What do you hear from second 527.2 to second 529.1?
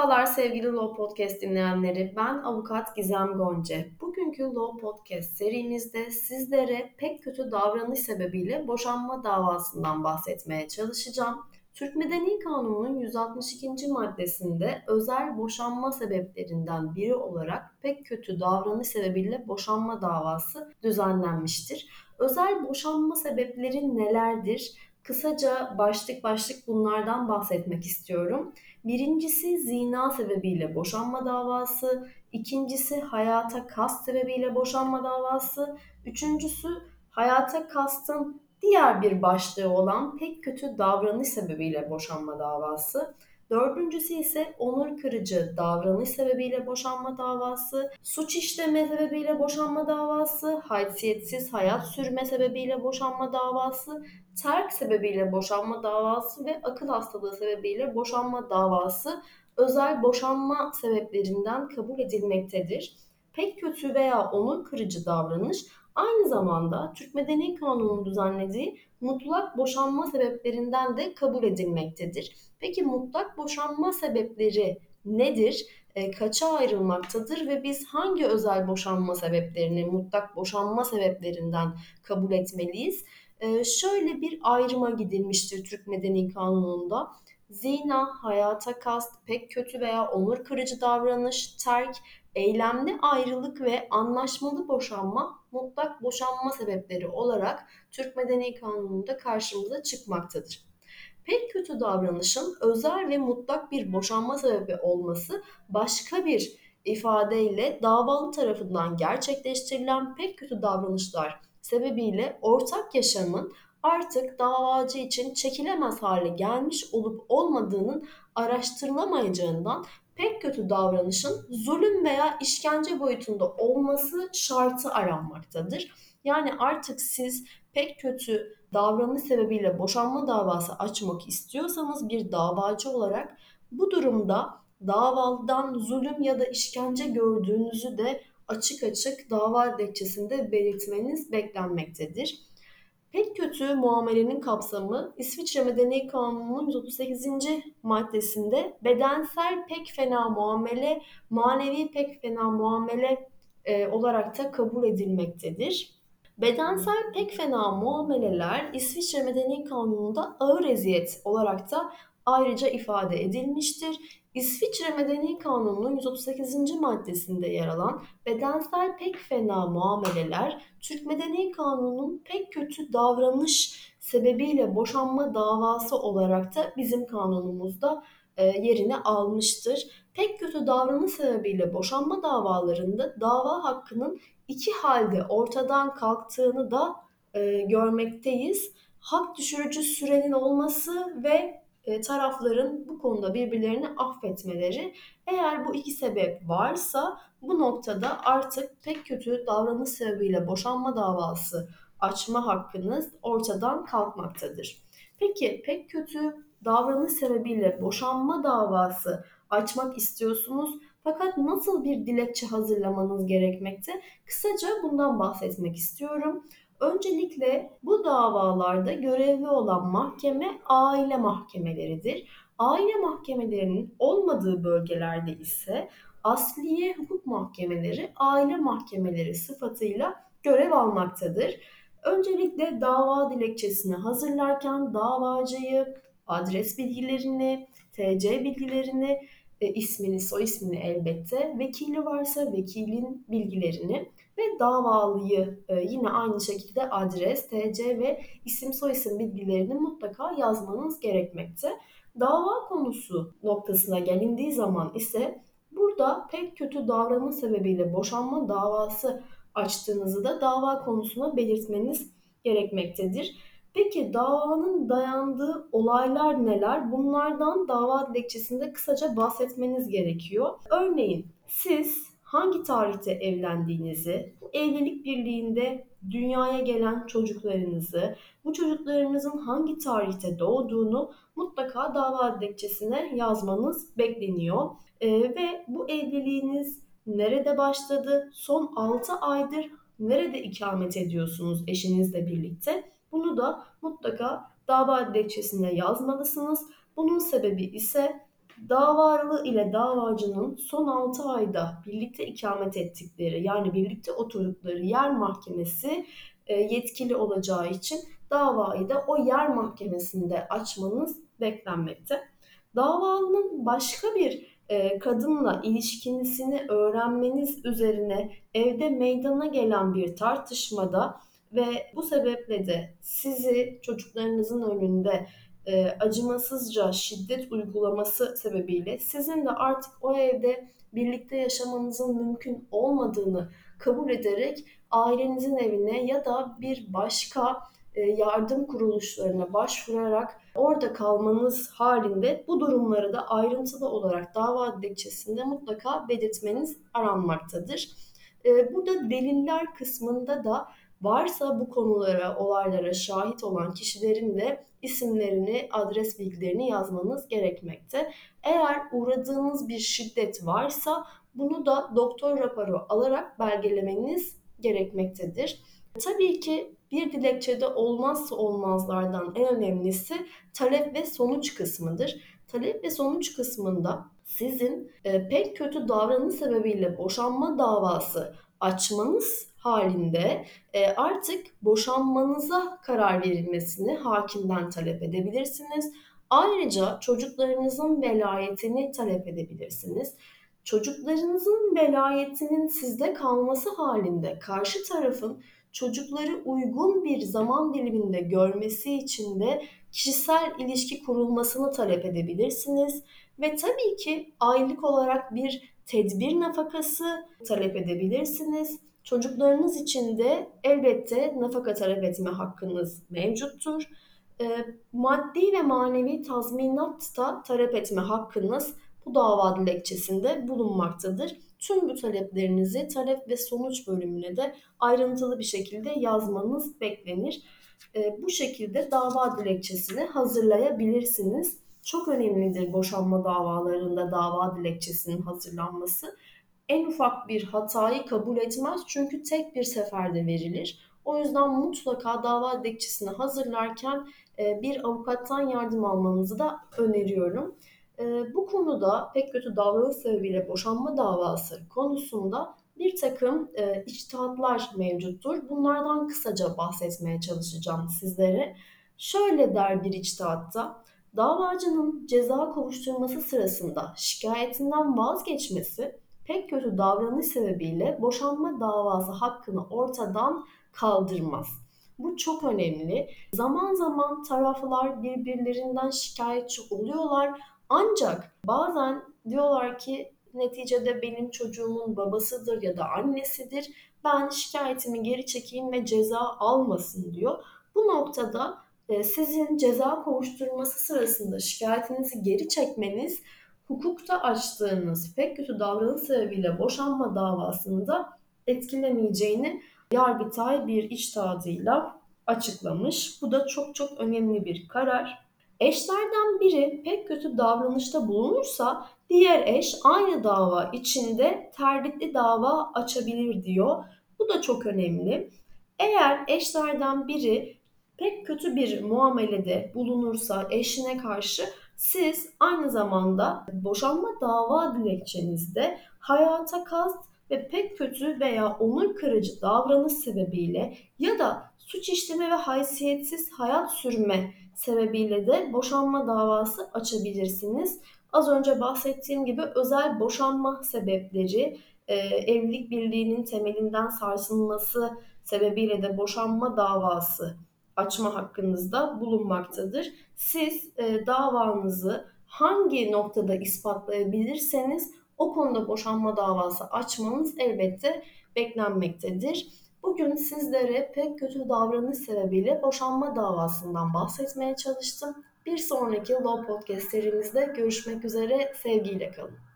ve pek kötü veya onur